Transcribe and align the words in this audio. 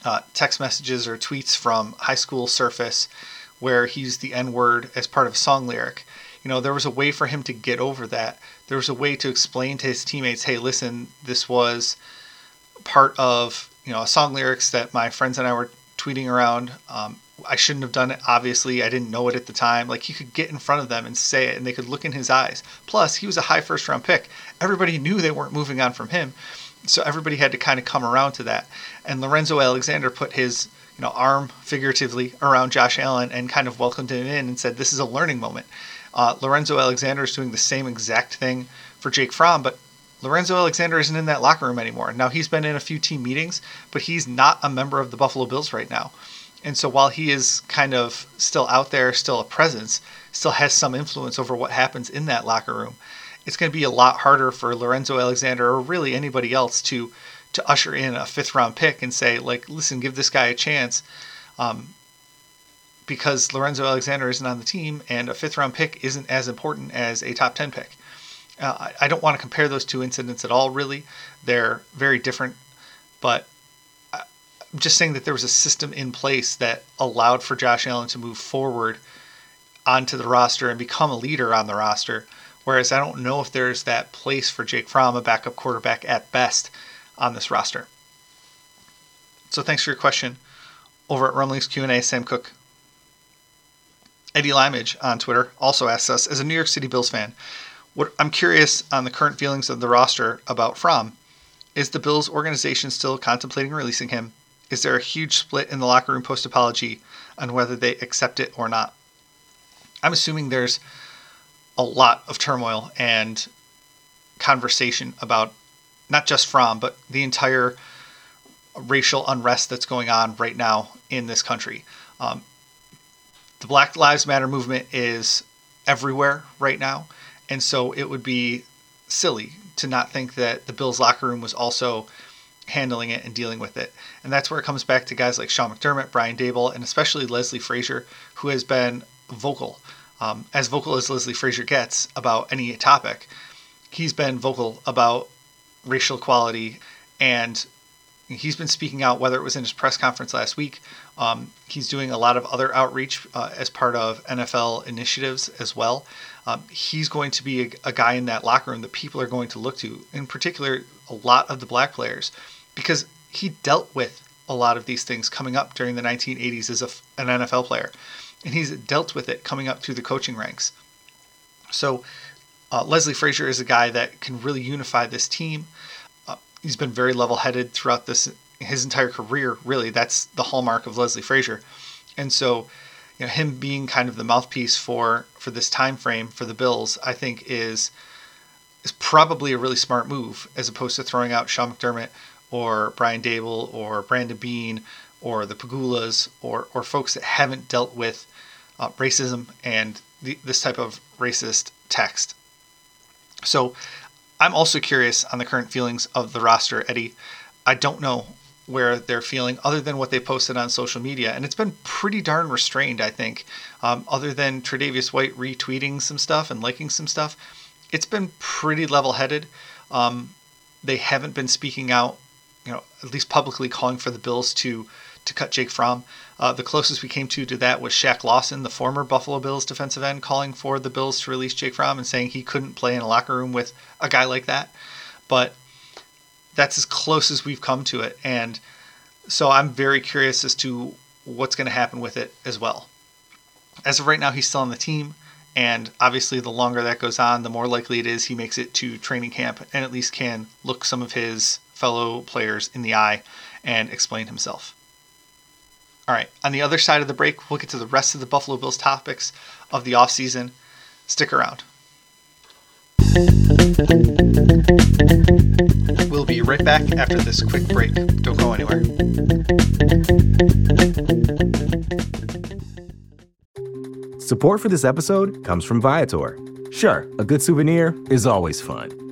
uh, 0.04 0.20
text 0.34 0.58
messages 0.58 1.06
or 1.06 1.16
tweets 1.16 1.56
from 1.56 1.94
high 1.98 2.16
school 2.16 2.48
surface 2.48 3.08
where 3.60 3.86
he 3.86 4.00
used 4.00 4.20
the 4.20 4.34
N 4.34 4.52
word 4.52 4.90
as 4.96 5.06
part 5.06 5.28
of 5.28 5.34
a 5.34 5.36
song 5.36 5.68
lyric, 5.68 6.04
you 6.42 6.48
know, 6.48 6.60
there 6.60 6.74
was 6.74 6.84
a 6.84 6.90
way 6.90 7.12
for 7.12 7.26
him 7.26 7.42
to 7.44 7.52
get 7.52 7.78
over 7.78 8.06
that. 8.08 8.38
There 8.66 8.76
was 8.76 8.88
a 8.88 8.94
way 8.94 9.16
to 9.16 9.28
explain 9.28 9.78
to 9.78 9.86
his 9.86 10.04
teammates, 10.04 10.42
hey, 10.42 10.58
listen, 10.58 11.08
this 11.24 11.48
was 11.48 11.96
part 12.84 13.14
of 13.18 13.70
you 13.84 13.92
know 13.92 14.02
a 14.02 14.06
song 14.06 14.32
lyrics 14.34 14.70
that 14.70 14.94
my 14.94 15.10
friends 15.10 15.38
and 15.38 15.46
I 15.46 15.52
were 15.52 15.70
tweeting 15.96 16.30
around. 16.30 16.72
Um, 16.88 17.16
I 17.48 17.56
shouldn't 17.56 17.82
have 17.82 17.92
done 17.92 18.10
it. 18.10 18.20
Obviously, 18.26 18.82
I 18.82 18.88
didn't 18.88 19.10
know 19.10 19.28
it 19.28 19.34
at 19.34 19.46
the 19.46 19.52
time. 19.52 19.88
Like 19.88 20.02
he 20.02 20.12
could 20.12 20.32
get 20.32 20.50
in 20.50 20.58
front 20.58 20.82
of 20.82 20.88
them 20.88 21.06
and 21.06 21.16
say 21.16 21.48
it, 21.48 21.56
and 21.56 21.66
they 21.66 21.72
could 21.72 21.88
look 21.88 22.04
in 22.04 22.12
his 22.12 22.30
eyes. 22.30 22.62
Plus, 22.86 23.16
he 23.16 23.26
was 23.26 23.36
a 23.36 23.42
high 23.42 23.60
first 23.60 23.88
round 23.88 24.04
pick. 24.04 24.28
Everybody 24.60 24.98
knew 24.98 25.20
they 25.20 25.30
weren't 25.30 25.52
moving 25.52 25.80
on 25.80 25.92
from 25.92 26.08
him, 26.10 26.34
so 26.86 27.02
everybody 27.02 27.36
had 27.36 27.52
to 27.52 27.58
kind 27.58 27.78
of 27.78 27.84
come 27.84 28.04
around 28.04 28.32
to 28.32 28.42
that. 28.44 28.66
And 29.04 29.20
Lorenzo 29.20 29.60
Alexander 29.60 30.10
put 30.10 30.34
his 30.34 30.68
you 30.96 31.02
know 31.02 31.10
arm 31.10 31.48
figuratively 31.62 32.34
around 32.42 32.72
Josh 32.72 32.98
Allen 32.98 33.32
and 33.32 33.48
kind 33.48 33.66
of 33.66 33.78
welcomed 33.80 34.10
him 34.10 34.26
in 34.26 34.48
and 34.48 34.58
said, 34.58 34.76
"This 34.76 34.92
is 34.92 34.98
a 34.98 35.04
learning 35.04 35.40
moment." 35.40 35.66
Uh, 36.14 36.36
Lorenzo 36.40 36.78
Alexander 36.78 37.24
is 37.24 37.34
doing 37.34 37.50
the 37.50 37.58
same 37.58 37.86
exact 37.86 38.34
thing 38.34 38.66
for 38.98 39.10
Jake 39.10 39.32
Fromm, 39.32 39.62
but 39.62 39.78
Lorenzo 40.22 40.56
Alexander 40.56 40.98
isn't 40.98 41.16
in 41.16 41.26
that 41.26 41.42
locker 41.42 41.66
room 41.66 41.78
anymore. 41.78 42.12
Now 42.12 42.28
he's 42.28 42.48
been 42.48 42.64
in 42.64 42.76
a 42.76 42.80
few 42.80 42.98
team 42.98 43.22
meetings, 43.22 43.60
but 43.90 44.02
he's 44.02 44.28
not 44.28 44.58
a 44.62 44.70
member 44.70 45.00
of 45.00 45.10
the 45.10 45.16
Buffalo 45.16 45.46
Bills 45.46 45.72
right 45.72 45.90
now. 45.90 46.12
And 46.64 46.78
so 46.78 46.88
while 46.88 47.08
he 47.08 47.32
is 47.32 47.60
kind 47.66 47.92
of 47.92 48.26
still 48.38 48.68
out 48.68 48.92
there, 48.92 49.12
still 49.12 49.40
a 49.40 49.44
presence, 49.44 50.00
still 50.30 50.52
has 50.52 50.72
some 50.72 50.94
influence 50.94 51.38
over 51.38 51.56
what 51.56 51.72
happens 51.72 52.08
in 52.08 52.26
that 52.26 52.46
locker 52.46 52.74
room, 52.74 52.94
it's 53.44 53.56
going 53.56 53.70
to 53.70 53.76
be 53.76 53.82
a 53.82 53.90
lot 53.90 54.18
harder 54.18 54.52
for 54.52 54.76
Lorenzo 54.76 55.18
Alexander 55.18 55.68
or 55.68 55.80
really 55.80 56.14
anybody 56.14 56.52
else 56.52 56.80
to 56.82 57.12
to 57.52 57.68
usher 57.68 57.94
in 57.94 58.14
a 58.14 58.24
fifth 58.24 58.54
round 58.54 58.76
pick 58.76 59.02
and 59.02 59.12
say 59.12 59.38
like, 59.38 59.68
listen, 59.68 60.00
give 60.00 60.14
this 60.14 60.30
guy 60.30 60.46
a 60.46 60.54
chance, 60.54 61.02
um, 61.58 61.88
because 63.06 63.52
Lorenzo 63.52 63.84
Alexander 63.84 64.28
isn't 64.28 64.46
on 64.46 64.58
the 64.58 64.64
team 64.64 65.02
and 65.08 65.28
a 65.28 65.34
fifth 65.34 65.56
round 65.56 65.74
pick 65.74 66.04
isn't 66.04 66.30
as 66.30 66.48
important 66.48 66.92
as 66.92 67.22
a 67.22 67.34
top 67.34 67.54
ten 67.54 67.70
pick. 67.70 67.96
Uh, 68.60 68.90
I 69.00 69.08
don't 69.08 69.22
want 69.22 69.36
to 69.36 69.40
compare 69.40 69.68
those 69.68 69.84
two 69.84 70.02
incidents 70.02 70.44
at 70.44 70.50
all. 70.50 70.70
Really, 70.70 71.04
they're 71.44 71.82
very 71.94 72.18
different, 72.18 72.54
but 73.20 73.48
I'm 74.12 74.78
just 74.78 74.96
saying 74.96 75.12
that 75.14 75.24
there 75.24 75.34
was 75.34 75.44
a 75.44 75.48
system 75.48 75.92
in 75.92 76.12
place 76.12 76.56
that 76.56 76.84
allowed 76.98 77.42
for 77.42 77.56
Josh 77.56 77.86
Allen 77.86 78.08
to 78.08 78.18
move 78.18 78.38
forward 78.38 78.98
onto 79.84 80.16
the 80.16 80.26
roster 80.26 80.70
and 80.70 80.78
become 80.78 81.10
a 81.10 81.16
leader 81.16 81.52
on 81.52 81.66
the 81.66 81.74
roster. 81.74 82.26
Whereas 82.64 82.92
I 82.92 82.98
don't 82.98 83.22
know 83.22 83.40
if 83.40 83.50
there's 83.50 83.82
that 83.82 84.12
place 84.12 84.48
for 84.48 84.64
Jake 84.64 84.88
Fromm, 84.88 85.16
a 85.16 85.20
backup 85.20 85.56
quarterback 85.56 86.08
at 86.08 86.30
best, 86.30 86.70
on 87.18 87.34
this 87.34 87.50
roster. 87.50 87.88
So 89.50 89.62
thanks 89.62 89.82
for 89.82 89.90
your 89.90 89.98
question. 89.98 90.36
Over 91.10 91.28
at 91.28 91.34
Rumblings 91.34 91.66
Q&A, 91.66 92.00
Sam 92.00 92.24
Cook. 92.24 92.52
Eddie 94.34 94.52
Limage 94.52 94.96
on 95.02 95.18
Twitter 95.18 95.52
also 95.58 95.88
asks 95.88 96.08
us, 96.08 96.26
as 96.26 96.40
a 96.40 96.44
New 96.44 96.54
York 96.54 96.68
City 96.68 96.86
Bills 96.86 97.10
fan, 97.10 97.34
what 97.94 98.12
I'm 98.18 98.30
curious 98.30 98.84
on 98.90 99.04
the 99.04 99.10
current 99.10 99.38
feelings 99.38 99.68
of 99.68 99.80
the 99.80 99.88
roster 99.88 100.40
about 100.46 100.78
Fromm. 100.78 101.12
Is 101.74 101.90
the 101.90 101.98
Bills 101.98 102.28
organization 102.28 102.90
still 102.90 103.18
contemplating 103.18 103.72
releasing 103.72 104.08
him? 104.08 104.32
Is 104.70 104.82
there 104.82 104.96
a 104.96 105.02
huge 105.02 105.36
split 105.36 105.70
in 105.70 105.80
the 105.80 105.86
locker 105.86 106.12
room 106.12 106.22
post 106.22 106.46
apology 106.46 107.00
on 107.36 107.52
whether 107.52 107.76
they 107.76 107.96
accept 107.96 108.40
it 108.40 108.58
or 108.58 108.68
not? 108.68 108.94
I'm 110.02 110.12
assuming 110.12 110.48
there's 110.48 110.80
a 111.76 111.82
lot 111.82 112.24
of 112.26 112.38
turmoil 112.38 112.90
and 112.98 113.46
conversation 114.38 115.14
about 115.20 115.52
not 116.08 116.26
just 116.26 116.46
Fromm, 116.46 116.78
but 116.78 116.96
the 117.08 117.22
entire 117.22 117.76
racial 118.74 119.26
unrest 119.28 119.68
that's 119.70 119.86
going 119.86 120.08
on 120.08 120.36
right 120.36 120.56
now 120.56 120.88
in 121.10 121.26
this 121.26 121.42
country. 121.42 121.84
Um, 122.18 122.42
the 123.62 123.68
Black 123.68 123.96
Lives 123.96 124.26
Matter 124.26 124.48
movement 124.48 124.86
is 124.92 125.44
everywhere 125.86 126.42
right 126.58 126.80
now, 126.80 127.06
and 127.48 127.62
so 127.62 127.92
it 127.92 128.10
would 128.10 128.22
be 128.22 128.64
silly 129.06 129.52
to 129.76 129.86
not 129.86 130.10
think 130.10 130.34
that 130.34 130.66
the 130.66 130.72
Bills 130.72 130.98
locker 130.98 131.28
room 131.28 131.40
was 131.40 131.54
also 131.54 132.08
handling 132.66 133.10
it 133.10 133.24
and 133.24 133.32
dealing 133.32 133.60
with 133.60 133.76
it. 133.76 133.92
And 134.24 134.32
that's 134.32 134.50
where 134.50 134.58
it 134.58 134.64
comes 134.64 134.82
back 134.82 135.06
to 135.06 135.14
guys 135.14 135.38
like 135.38 135.48
Sean 135.48 135.70
McDermott, 135.70 136.10
Brian 136.10 136.36
Daboll, 136.36 136.74
and 136.74 136.82
especially 136.82 137.24
Leslie 137.24 137.60
Frazier, 137.60 138.04
who 138.34 138.48
has 138.48 138.64
been 138.64 139.04
vocal, 139.30 139.78
um, 140.20 140.44
as 140.52 140.66
vocal 140.66 140.96
as 140.96 141.08
Leslie 141.08 141.32
Frazier 141.32 141.62
gets 141.62 142.08
about 142.16 142.52
any 142.52 142.74
topic. 142.76 143.28
He's 143.90 144.12
been 144.12 144.40
vocal 144.40 144.82
about 144.86 145.28
racial 145.86 146.18
equality 146.18 146.80
and 147.20 147.64
he's 148.34 148.56
been 148.56 148.68
speaking 148.68 149.02
out, 149.02 149.20
whether 149.20 149.36
it 149.36 149.42
was 149.42 149.56
in 149.56 149.62
his 149.62 149.72
press 149.72 149.96
conference 149.96 150.34
last 150.34 150.56
week. 150.56 150.80
Um, 151.18 151.52
he's 151.68 151.88
doing 151.88 152.10
a 152.10 152.18
lot 152.18 152.36
of 152.36 152.44
other 152.46 152.74
outreach 152.74 153.26
uh, 153.34 153.50
as 153.56 153.70
part 153.70 153.96
of 153.96 154.24
NFL 154.26 154.86
initiatives 154.86 155.48
as 155.60 155.74
well. 155.74 156.06
Um, 156.46 156.64
he's 156.70 157.08
going 157.08 157.30
to 157.32 157.44
be 157.44 157.62
a, 157.62 157.70
a, 157.84 157.92
guy 157.92 158.14
in 158.14 158.26
that 158.26 158.44
locker 158.44 158.72
room 158.72 158.80
that 158.82 158.92
people 158.92 159.20
are 159.20 159.26
going 159.26 159.48
to 159.50 159.58
look 159.58 159.76
to, 159.78 160.04
in 160.12 160.26
particular, 160.26 160.82
a 161.08 161.14
lot 161.14 161.48
of 161.48 161.60
the 161.60 161.66
black 161.66 161.92
players, 161.92 162.32
because 162.74 163.06
he 163.30 163.50
dealt 163.62 163.94
with 163.94 164.28
a 164.48 164.54
lot 164.54 164.76
of 164.76 164.86
these 164.86 165.04
things 165.04 165.28
coming 165.28 165.56
up 165.56 165.74
during 165.74 165.94
the 165.94 166.02
1980s 166.02 166.68
as 166.68 166.82
a, 166.82 167.20
an 167.20 167.28
NFL 167.28 167.64
player. 167.66 167.92
And 168.44 168.54
he's 168.54 168.70
dealt 168.72 169.14
with 169.14 169.28
it 169.28 169.44
coming 169.44 169.68
up 169.68 169.82
through 169.82 169.94
the 169.94 170.02
coaching 170.02 170.36
ranks. 170.36 170.72
So, 171.70 172.04
uh, 172.72 172.84
Leslie 172.84 173.14
Frazier 173.14 173.48
is 173.48 173.60
a 173.60 173.64
guy 173.64 173.90
that 173.90 174.20
can 174.20 174.40
really 174.40 174.62
unify 174.62 175.06
this 175.06 175.28
team. 175.28 175.66
He's 176.62 176.76
been 176.76 176.90
very 176.90 177.12
level 177.12 177.36
headed 177.36 177.72
throughout 177.72 178.06
this 178.06 178.30
his 178.58 178.84
entire 178.84 179.08
career. 179.08 179.58
Really, 179.64 179.90
that's 179.90 180.26
the 180.26 180.44
hallmark 180.44 180.86
of 180.86 180.96
Leslie 180.96 181.22
Frazier. 181.22 181.62
And 182.16 182.32
so, 182.32 182.68
you 183.18 183.26
know, 183.26 183.32
him 183.32 183.58
being 183.58 183.86
kind 183.86 184.08
of 184.08 184.16
the 184.16 184.24
mouthpiece 184.24 184.76
for 184.76 185.26
for 185.34 185.50
this 185.50 185.68
time 185.68 185.96
frame 185.96 186.28
for 186.28 186.44
the 186.44 186.54
Bills, 186.54 186.98
I 187.04 187.12
think 187.12 187.44
is 187.46 187.90
is 188.84 188.92
probably 188.92 189.52
a 189.52 189.58
really 189.58 189.76
smart 189.76 190.08
move 190.08 190.48
as 190.56 190.68
opposed 190.68 190.96
to 190.96 191.02
throwing 191.02 191.32
out 191.32 191.48
Sean 191.48 191.72
McDermott 191.72 192.08
or 192.50 192.92
Brian 192.96 193.22
Daboll 193.22 193.72
or 193.72 194.02
Brandon 194.02 194.36
Beane 194.36 194.82
or 195.20 195.46
the 195.46 195.54
Pegulas 195.54 196.28
or, 196.40 196.68
or 196.74 196.82
folks 196.82 197.14
that 197.14 197.22
haven't 197.22 197.68
dealt 197.68 197.94
with 197.94 198.26
uh, 198.78 198.90
racism 198.90 199.46
and 199.62 200.00
the, 200.20 200.38
this 200.44 200.60
type 200.60 200.78
of 200.78 201.00
racist 201.18 201.70
text. 201.88 202.34
So 203.44 203.74
I'm 204.42 204.56
also 204.56 204.80
curious 204.80 205.24
on 205.26 205.38
the 205.38 205.44
current 205.44 205.70
feelings 205.70 206.06
of 206.16 206.32
the 206.32 206.40
roster, 206.40 206.84
Eddie. 206.88 207.14
I 207.64 207.74
don't 207.74 208.00
know 208.00 208.26
where 208.66 208.98
they're 208.98 209.22
feeling 209.22 209.56
other 209.62 209.80
than 209.80 209.98
what 209.98 210.10
they 210.10 210.18
posted 210.18 210.56
on 210.56 210.68
social 210.68 211.00
media. 211.00 211.32
And 211.32 211.44
it's 211.44 211.54
been 211.54 211.76
pretty 211.84 212.20
darn 212.20 212.48
restrained, 212.48 213.00
I 213.00 213.10
think. 213.10 213.46
Um, 213.84 214.04
other 214.08 214.34
than 214.34 214.60
Tre'Davious 214.60 215.12
White 215.12 215.32
retweeting 215.36 216.02
some 216.02 216.18
stuff 216.18 216.50
and 216.50 216.60
liking 216.60 216.90
some 216.90 217.06
stuff, 217.06 217.36
it's 217.92 218.04
been 218.04 218.32
pretty 218.40 218.84
level 218.84 219.12
headed. 219.12 219.46
Um, 219.92 220.30
they 220.82 220.96
haven't 220.96 221.34
been 221.34 221.46
speaking 221.46 221.92
out 221.92 222.18
you 222.66 222.72
know, 222.72 222.82
at 223.04 223.12
least 223.12 223.28
publicly 223.28 223.68
calling 223.68 223.96
for 223.96 224.10
the 224.10 224.18
Bills 224.18 224.52
to 224.54 224.88
to 225.24 225.34
cut 225.34 225.50
Jake 225.50 225.70
Fromm. 225.70 226.04
Uh, 226.38 226.52
the 226.52 226.62
closest 226.62 227.02
we 227.02 227.08
came 227.08 227.28
to 227.28 227.46
to 227.46 227.56
that 227.58 227.80
was 227.80 227.92
Shaq 227.92 228.24
Lawson, 228.24 228.62
the 228.62 228.70
former 228.70 229.04
Buffalo 229.04 229.38
Bills 229.38 229.64
defensive 229.64 230.02
end, 230.02 230.22
calling 230.22 230.52
for 230.52 230.78
the 230.78 230.90
Bills 230.90 231.20
to 231.20 231.30
release 231.30 231.54
Jake 231.54 231.74
Fromm 231.74 231.98
and 231.98 232.06
saying 232.06 232.30
he 232.30 232.42
couldn't 232.42 232.74
play 232.74 232.94
in 232.94 233.02
a 233.02 233.06
locker 233.06 233.36
room 233.36 233.52
with 233.52 233.72
a 234.00 234.08
guy 234.08 234.24
like 234.24 234.46
that. 234.46 234.74
But 235.28 235.54
that's 236.54 236.78
as 236.78 236.84
close 236.84 237.30
as 237.30 237.44
we've 237.44 237.60
come 237.60 237.84
to 237.84 238.00
it, 238.00 238.18
and 238.24 238.58
so 239.28 239.50
I'm 239.50 239.70
very 239.70 240.00
curious 240.00 240.44
as 240.44 240.54
to 240.56 240.94
what's 241.24 241.56
going 241.56 241.66
to 241.66 241.72
happen 241.72 242.00
with 242.00 242.16
it 242.16 242.34
as 242.44 242.58
well. 242.58 242.88
As 243.84 244.00
of 244.00 244.06
right 244.06 244.20
now, 244.20 244.32
he's 244.32 244.48
still 244.48 244.60
on 244.60 244.70
the 244.70 244.76
team. 244.76 245.14
And 245.54 245.90
obviously, 246.00 246.40
the 246.40 246.50
longer 246.50 246.82
that 246.82 246.98
goes 246.98 247.18
on, 247.18 247.42
the 247.42 247.50
more 247.50 247.66
likely 247.66 247.98
it 247.98 248.06
is 248.06 248.24
he 248.24 248.34
makes 248.34 248.56
it 248.56 248.72
to 248.74 248.96
training 248.96 249.30
camp 249.30 249.60
and 249.72 249.84
at 249.84 249.92
least 249.92 250.12
can 250.12 250.46
look 250.64 250.84
some 250.84 251.02
of 251.02 251.12
his 251.12 251.58
fellow 251.74 252.22
players 252.22 252.70
in 252.74 252.82
the 252.82 252.94
eye 252.94 253.22
and 253.62 253.90
explain 253.90 254.28
himself. 254.28 254.74
All 256.08 256.14
right, 256.16 256.28
on 256.42 256.50
the 256.50 256.62
other 256.62 256.78
side 256.78 257.00
of 257.00 257.06
the 257.06 257.14
break, 257.14 257.48
we'll 257.48 257.58
get 257.58 257.70
to 257.70 257.78
the 257.78 257.86
rest 257.86 258.14
of 258.14 258.20
the 258.20 258.26
Buffalo 258.26 258.56
Bills 258.56 258.76
topics 258.76 259.32
of 259.70 259.84
the 259.84 259.92
offseason. 259.92 260.50
Stick 261.06 261.32
around. 261.32 261.62
We'll 266.10 266.24
be 266.24 266.42
right 266.42 266.64
back 266.64 266.82
after 266.92 267.18
this 267.18 267.42
quick 267.42 267.68
break. 267.68 267.94
Don't 268.22 268.36
go 268.36 268.52
anywhere. 268.52 268.82
Support 274.18 274.60
for 274.60 274.68
this 274.68 274.84
episode 274.84 275.44
comes 275.44 275.64
from 275.64 275.80
Viator. 275.80 276.36
Sure, 276.72 277.06
a 277.20 277.24
good 277.24 277.42
souvenir 277.42 277.94
is 278.10 278.26
always 278.26 278.60
fun 278.60 279.11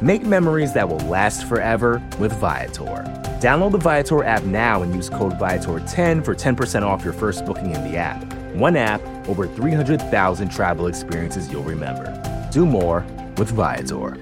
Make 0.00 0.22
memories 0.22 0.72
that 0.72 0.88
will 0.88 0.98
last 1.00 1.46
forever 1.46 2.02
with 2.18 2.32
Viator. 2.32 3.04
Download 3.40 3.70
the 3.72 3.78
Viator 3.78 4.24
app 4.24 4.42
now 4.42 4.82
and 4.82 4.94
use 4.94 5.08
code 5.08 5.34
Viator10 5.34 6.24
for 6.24 6.34
10% 6.34 6.82
off 6.82 7.04
your 7.04 7.12
first 7.12 7.44
booking 7.46 7.70
in 7.70 7.84
the 7.84 7.96
app. 7.96 8.22
One 8.54 8.76
app, 8.76 9.00
over 9.28 9.46
300,000 9.46 10.48
travel 10.50 10.88
experiences 10.88 11.50
you'll 11.50 11.62
remember. 11.62 12.10
Do 12.50 12.66
more 12.66 13.04
with 13.36 13.50
Viator. 13.50 14.18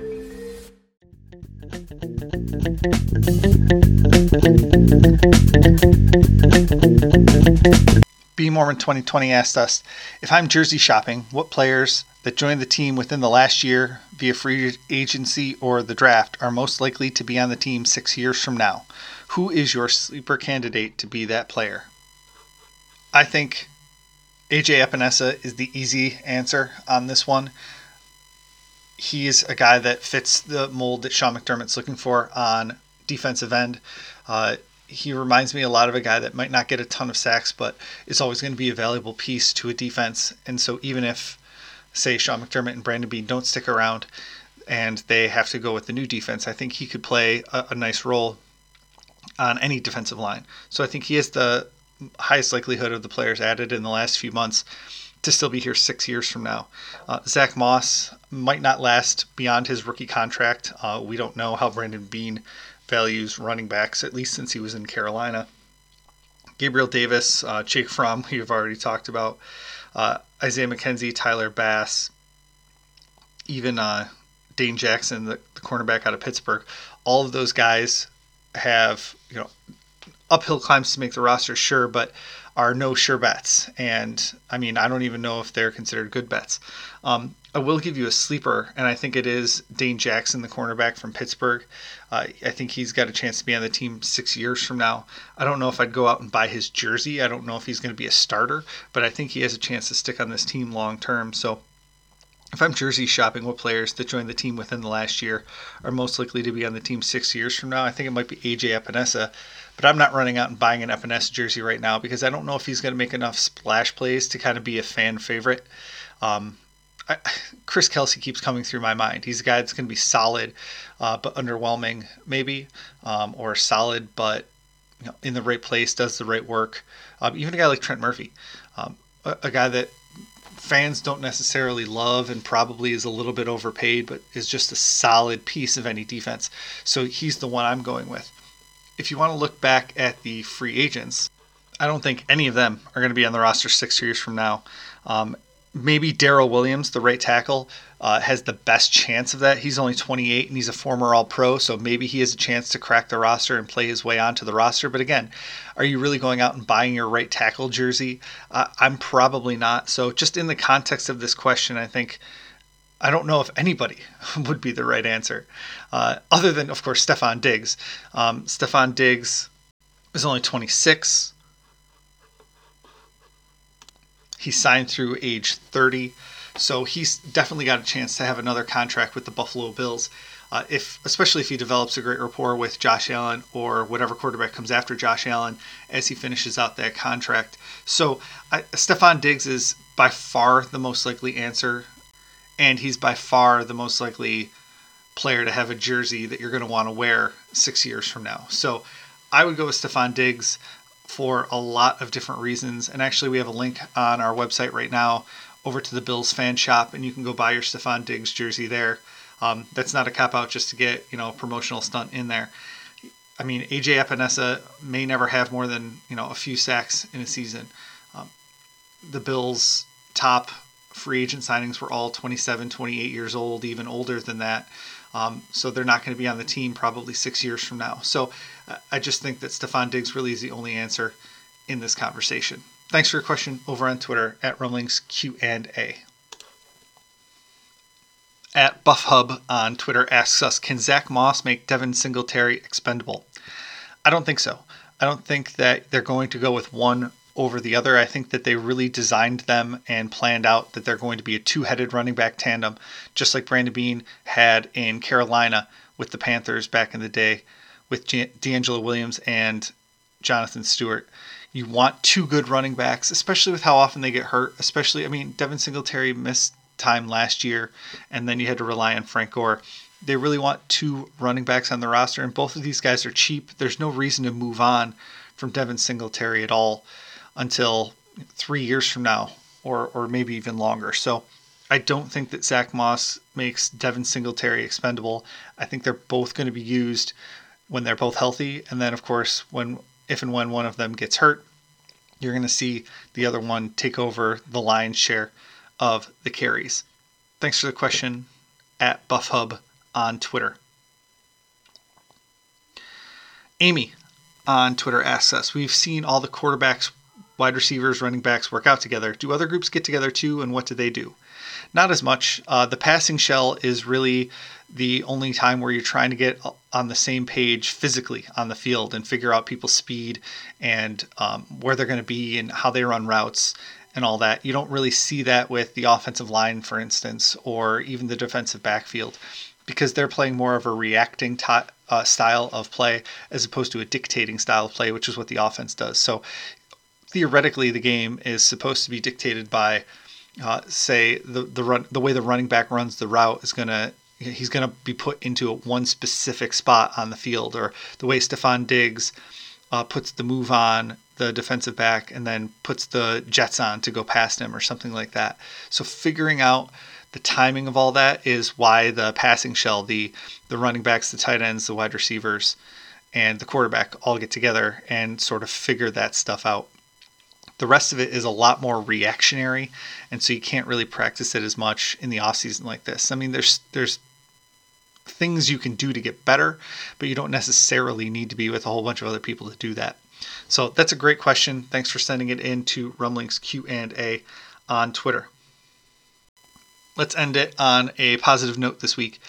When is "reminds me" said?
35.13-35.63